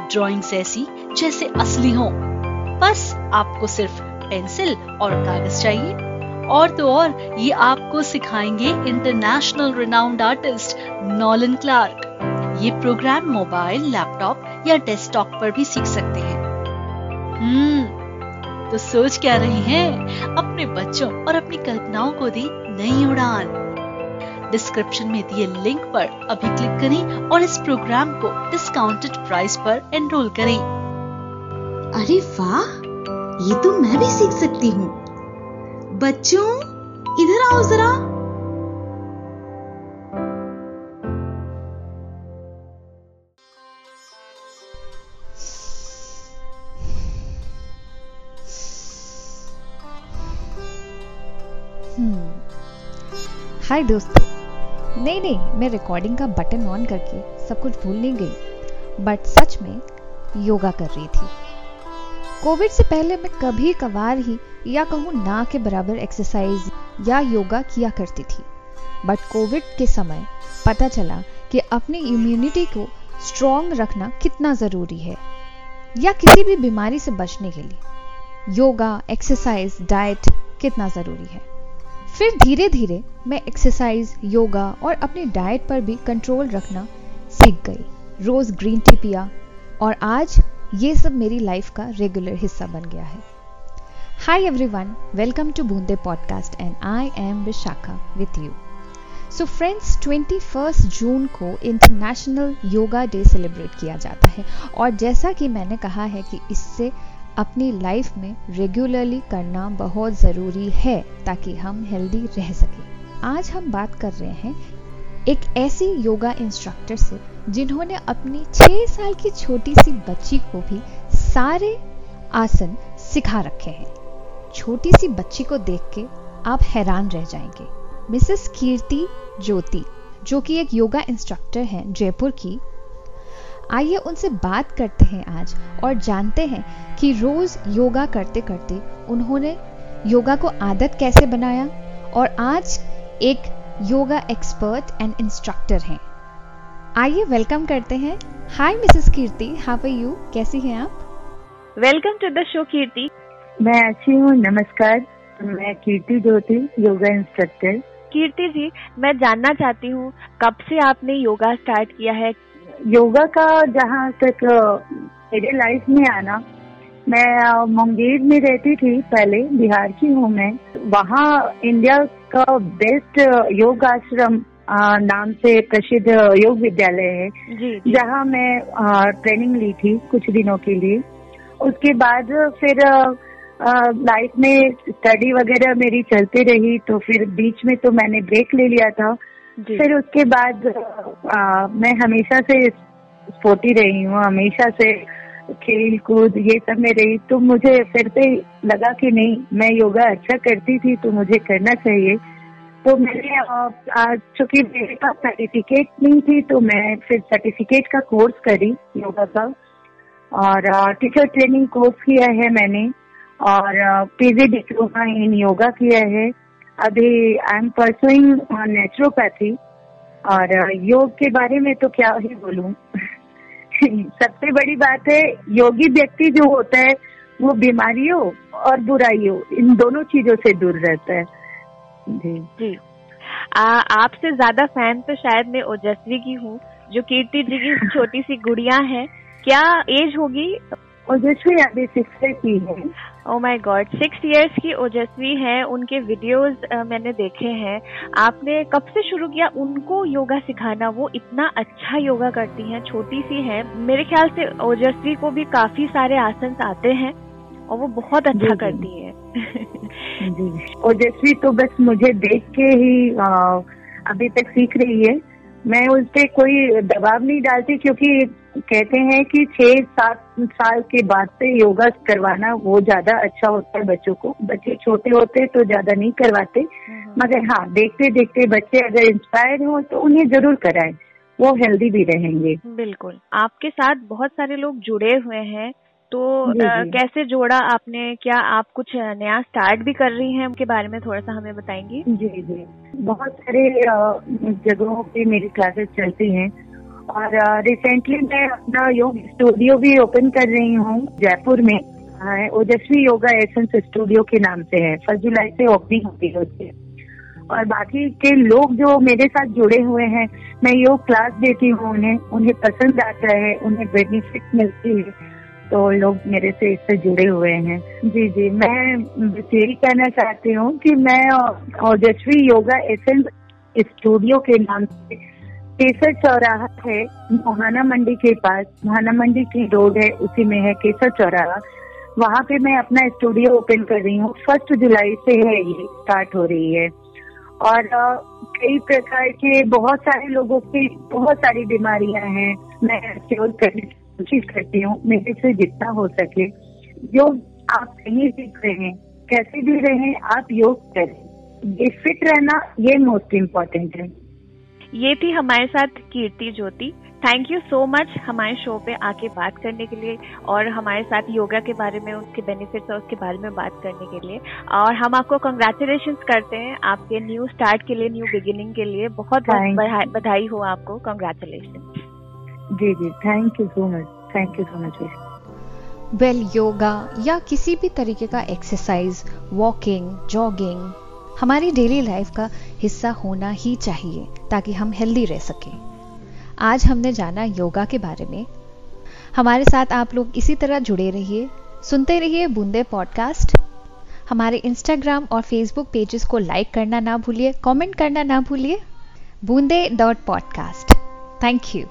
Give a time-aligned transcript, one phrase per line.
[0.00, 0.86] Drawings ऐसी
[1.16, 2.10] जैसे असली हो।
[2.80, 10.22] बस आपको सिर्फ़ पेंसिल और कागज़ चाहिए। और तो और, ये आपको सिखाएँगे international renowned
[10.22, 12.02] artist Nolan Clark.
[12.62, 16.46] ये प्रोग्राम मोबाइल, लैपटॉप या डेस्कटॉप पर भी सीख सकते हैं।
[17.36, 18.06] हम्म
[18.70, 20.06] तो सोच क्या रही हैं?
[20.36, 23.65] अपने बच्चों और अपनी कल्पनाओं को दी नई उड़ान।
[24.50, 29.90] डिस्क्रिप्शन में दिए लिंक पर अभी क्लिक करें और इस प्रोग्राम को डिस्काउंटेड प्राइस पर
[29.94, 30.58] एनरोल करें।
[31.94, 32.86] अरे वाह
[33.48, 34.88] ये तो मैं भी सीख सकती हूँ।
[35.98, 36.48] बच्चों
[37.22, 38.16] इधर आओ जरा।
[53.68, 53.90] हाय hmm.
[53.90, 54.25] दोस्तों।
[54.96, 59.58] नहीं नहीं, मैं रिकॉर्डिंग का बटन ऑन करके सब कुछ भूल नहीं गई बट सच
[59.62, 59.80] में
[60.46, 61.26] योगा कर रही थी।
[62.42, 66.70] कोविड से पहले मैं कभी कभार ही या कहूँ ना के बराबर एक्सरसाइज
[67.08, 68.42] या योगा किया करती थी
[69.06, 70.24] बट कोविड के समय
[70.66, 71.22] पता चला
[71.52, 72.86] कि अपनी इम्यूनिटी को
[73.26, 75.16] स्ट्रॉन्ग रखना कितना ज़रूरी है,
[75.98, 81.55] या किसी भी बीमारी से बचने के लिए। योगा एक्सरसाइज डाइट कितना ज़रूरी है।
[82.18, 86.86] फिर धीरे धीरे मैं एक्सरसाइज योगा और अपनी डाइट पर भी कंट्रोल रखना
[87.30, 89.28] सीख गई। रोज़ ग्रीन टी पिया
[89.80, 90.36] और आज
[90.74, 93.18] ये सब मेरी लाइफ का रेगुलर हिस्सा बन गया है।
[94.26, 98.50] Hi everyone welcome to Boonde podcast and I am Vishakha with you
[99.38, 104.44] so friends twenty first June को इंटरनेशनल योगा डे सेलिब्रेट किया जाता है
[104.76, 106.90] और जैसा कि मैंने कहा है कि इससे
[107.38, 113.70] अपनी लाइफ में रेगुलरली करना बहुत ज़रूरी है ताकि हम हेल्दी रह सकें। आज हम
[113.72, 119.74] बात कर रहे हैं एक ऐसी योगा इंस्ट्रक्टर से जिन्होंने अपनी छह साल की छोटी
[119.74, 120.80] सी बच्ची को भी
[121.16, 121.76] सारे
[122.34, 123.94] आसन सिखा रखे हैं।
[124.54, 126.04] छोटी सी बच्ची को देख के
[126.50, 127.66] आप हैरान रह जाएँगे।
[128.12, 129.06] मिसेस कीर्ति
[129.44, 129.84] ज्योति,
[130.24, 132.58] जो कि एक योगा इंस्ट्रक्टर हैं जयपुर की
[133.72, 135.54] आइए उनसे बात करते हैं आज
[135.84, 136.64] और जानते हैं
[136.96, 138.74] कि रोज योगा करते करते
[139.12, 139.56] उन्होंने
[140.06, 141.64] योगा को आदत कैसे बनाया
[142.10, 142.78] और आज
[143.22, 143.48] एक
[143.90, 145.98] योगा एक्सपर्ट एंड इंस्ट्रक्टर हैं।
[146.98, 148.18] आइए वेलकम करते हैं।
[148.58, 151.74] Hi Mrs Kirti how are you कैसी हैं आप?
[151.78, 153.08] Welcome to the show Kirti
[153.62, 155.06] मैं अच्छी हूँ नमस्कार।
[155.40, 160.12] मैं कीर्ति ज्योति योगा इंस्ट्रक्टर कीर्ति जी मैं जानना चाहती हूँ
[160.42, 162.32] कब से आपने योगा स्टार्ट किया है?
[162.86, 164.44] योगा का जहाँ तक
[165.32, 166.36] मेरे लाइफ में आना
[167.06, 170.50] मैं मुंगेर में रहती थी पहले बिहार की हूँ मैं।
[170.90, 171.96] वहाँ इंडिया
[172.32, 173.20] का बेस्ट
[173.52, 174.34] योग आश्रम
[175.02, 177.28] नाम से प्रसिद्ध योग विद्यालय है।
[177.88, 178.60] जहाँ मैं
[179.22, 180.98] ट्रेनिंग ली थी कुछ दिनों के लिए।
[181.60, 182.80] उसके बाद फिर
[184.02, 188.68] लाइफ में स्टडी वगैरह मेरी चलती रही तो फिर बीच में तो मैंने ब्रेक ले
[188.68, 189.16] लिया था।
[189.58, 194.92] फिर उसके बाद आ, मैं हमेशा से स्पोर्टी रही हूँ हमेशा से
[195.62, 198.30] खेल कूद ये सब में रही। तो मुझे फिर से
[198.64, 202.16] लगा कि नहीं मैं योगा अच्छा करती थी तो मुझे करना चाहिए।
[202.84, 208.70] तो मैंने चूँकि मेरे पास सर्टिफिकेट नहीं थी तो मैं फिर सर्टिफिकेट का कोर्स करी
[208.96, 209.52] योगा का।
[210.32, 212.88] और टीचर ट्रेनिंग कोर्स किया है मैंने।
[213.40, 216.30] और पीजी डिप्लोमा इन योगा किया है।
[216.84, 219.56] अभी आई एम परसुइंग नेचुरोपैथी
[220.24, 222.72] और योग के बारे में तो क्या ही बोलूँ।
[224.22, 226.94] सबसे बड़ी बात है, योगी व्यक्ति जो होता है,
[227.42, 231.24] वो बीमारियों और बुराइयों, इन दोनों चीज़ों से दूर रहता है।
[232.08, 232.78] जी। जी।
[233.56, 236.60] आपसे ज़्यादा फ़ैन तो शायद मैं ओजस्वी की हूँ,
[236.92, 239.06] जो कीर्ति जी की छोटी सी गुड़िया है।
[239.44, 240.58] क्या एज होगी?
[241.10, 242.74] ओजस्वी अभी सिक्स की है।
[243.26, 246.56] Oh my God six years की ओजस्वी है उनके वीडियोस
[246.86, 247.80] मैंने देखे हैं।
[248.18, 250.88] आपने कब से शुरू किया उनको योगा सिखाना?
[250.88, 255.44] वो इतना अच्छा योगा करती हैं छोटी सी है। मेरे ख्याल से ओजस्वी को भी
[255.52, 257.12] काफ़ी सारे आसन आते हैं
[257.66, 259.12] और वो बहुत अच्छा जी, करती है।
[260.30, 263.60] जी। ओजस्वी तो बस मुझे देख के ही आ,
[264.06, 265.20] अभी तक सीख रही है।
[265.64, 268.10] मैं उस पर कोई दबाव नहीं डालती क्योंकि
[268.60, 273.78] कहते हैं कि छह सात साल के बाद से योगा करवाना वो ज़्यादा अच्छा होता
[273.78, 276.60] है बच्चों को। बच्चे छोटे होते तो ज़्यादा नहीं करवाते।
[277.18, 280.92] मगर हाँ देखते देखते बच्चे अगर इंस्पायर हो तो उन्हें ज़रूर कराएँ।
[281.38, 285.72] वो हेल्दी भी रहेंगे। बिल्कुल। आपके साथ बहुत सारे लोग जुड़े हुए हैं।
[286.12, 288.14] तो जी, आ, जी। कैसे जोड़ा आपने?
[288.16, 290.46] क्या आप कुछ नया स्टार्ट भी कर रही हैं?
[290.46, 292.64] उनके बारे में थोड़ा सा हमें बताएँगी। जी जी।
[292.96, 293.68] बहुत सारे
[294.70, 296.48] जगहों पे मेरी क्लासेस चलती हैं।
[297.08, 301.78] और रिसेंटली मैं अपना योग स्टूडियो भी ओपन कर रही हूँ जयपुर में।
[302.20, 306.70] हाँ, ओजस्वी योगा एसेंस स्टूडियो के नाम से है। फ़र्स्ट जुलाई से ओपनिंग होती है
[307.50, 310.26] और बाकी के लोग जो मेरे साथ जुड़े हुए हैं
[310.64, 315.10] मैं योग क्लास देती हूँ उन्हें। उन्हें पसंद आता है उन्हें बेनिफिट मिलती है
[315.70, 320.76] तो लोग मेरे से इससे जुड़े हुए हैं। जी जी मैं यही कहना चाहती हूँ
[320.78, 321.22] कि मैं
[321.90, 323.24] ओजस्वी योगा एसेंस
[323.76, 325.16] स्टूडियो के नाम से
[325.82, 330.74] केसर चौराहा है, मोहाना मंडी के पास। मोहाना मंडी की रोड है, उसी में है
[330.74, 331.60] केसर चौराहा।
[332.18, 336.34] वहाँ पे मैं अपना स्टूडियो ओपन कर रही हूँ। फ़र्स्ट जुलाई से है ये स्टार्ट
[336.34, 336.88] हो रही है।
[337.62, 337.82] और
[338.44, 343.94] कई प्रकार के बहुत सारे लोगों की बहुत सारी बीमारियाँ हैं। मैं क्योर करने की
[344.18, 346.44] कोशिश करती हूँ, मेरे से जितना हो सके।
[347.14, 347.40] योग
[347.70, 348.96] आप कहीं सीख रहे हैं।
[349.30, 351.26] कैसे भी रहें, आप योग करें।
[351.74, 354.25] ये फिट रहना, ये मोस्ट इम्पोर्टेंट है।
[354.96, 356.92] ये थी हमारे साथ Kirti Jyoti.
[357.16, 361.22] Thank you so much हमारे शो पे आके बात करने के लिए और हमारे साथ
[361.30, 364.40] योगा के बारे में उसके बेनिफिट्स और उसके बारे में बात करने के लिए।
[364.72, 369.08] और हम आपको कंग्रेचुलेशन करते हैं आपके न्यू स्टार्ट के लिए न्यू बिगिनिंग के लिए।
[369.08, 371.92] बहुत बहुत बधाई- बधाई हो आपको। कंग्रेचुलेशन
[372.72, 373.10] जी जी.
[373.10, 374.92] Thank you so much thank you so much
[376.14, 380.92] well yoga या किसी भी तरीके का एक्सरसाइज वॉकिंग जॉगिंग
[381.40, 385.72] हमारी डेली लाइफ का हिस्सा होना ही चाहिए, ताकि हम हेल्दी रह सकें।
[386.58, 388.46] आज हमने जाना योगा के बारे में।
[389.36, 391.48] हमारे साथ आप लोग इसी तरह जुड़े रहिए।
[391.82, 393.56] सुनते रहिए बूंदे पॉडकास्ट
[394.30, 398.80] हमारे इंस्टाग्राम और फेसबुक पेजेस को लाइक करना ना भूलिए कमेंट करना ना भूलिए।
[399.44, 400.94] Boonde dot podcast
[401.42, 401.84] thank you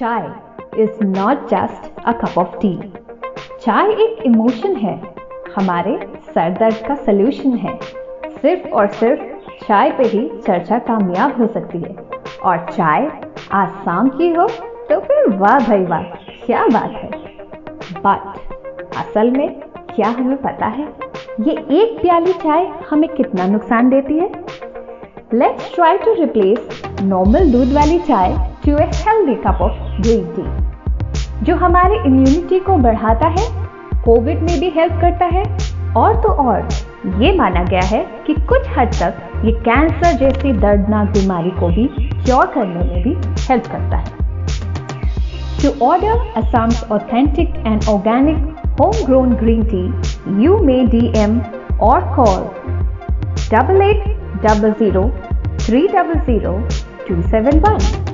[0.00, 0.28] chai
[0.82, 3.05] is not just a cup of tea
[3.66, 4.92] चाय एक इमोशन है।
[5.56, 7.74] हमारे सर दर्द का सलूशन है।
[8.32, 11.94] सिर्फ़ और सिर्फ़ चाय पे ही चर्चा कामयाब हो सकती है।
[12.44, 13.08] और चाय
[13.52, 14.46] आसाम की हो
[14.90, 16.02] तो फिर वाह भाई वाह
[16.44, 17.10] क्या बात है।
[17.96, 19.48] बट असल में
[19.94, 20.86] क्या हमें पता है
[21.40, 24.30] ये एक प्याली चाय हमें कितना नुकसान देती है?
[25.34, 30.48] Let's try to replace normal दूध वाली चाय to a healthy cup of green tea,
[31.44, 33.46] जो हमारे इम्यूनिटी को बढ़ाता है
[34.04, 35.44] कोविड में भी हेल्प करता है।
[35.96, 36.68] और तो और,
[37.22, 41.86] ये माना गया है कि कुछ हद तक ये कैंसर जैसी दर्दनाक बीमारी को भी
[42.00, 44.14] क्योर करने में भी हेल्प करता है।
[45.62, 48.36] To order Assam's authentic and organic
[48.80, 51.38] home grown green tea you may D M
[51.82, 52.44] और call
[53.52, 54.04] double eight
[54.42, 55.08] double zero
[55.60, 56.58] three double zero
[57.08, 58.05] two seven one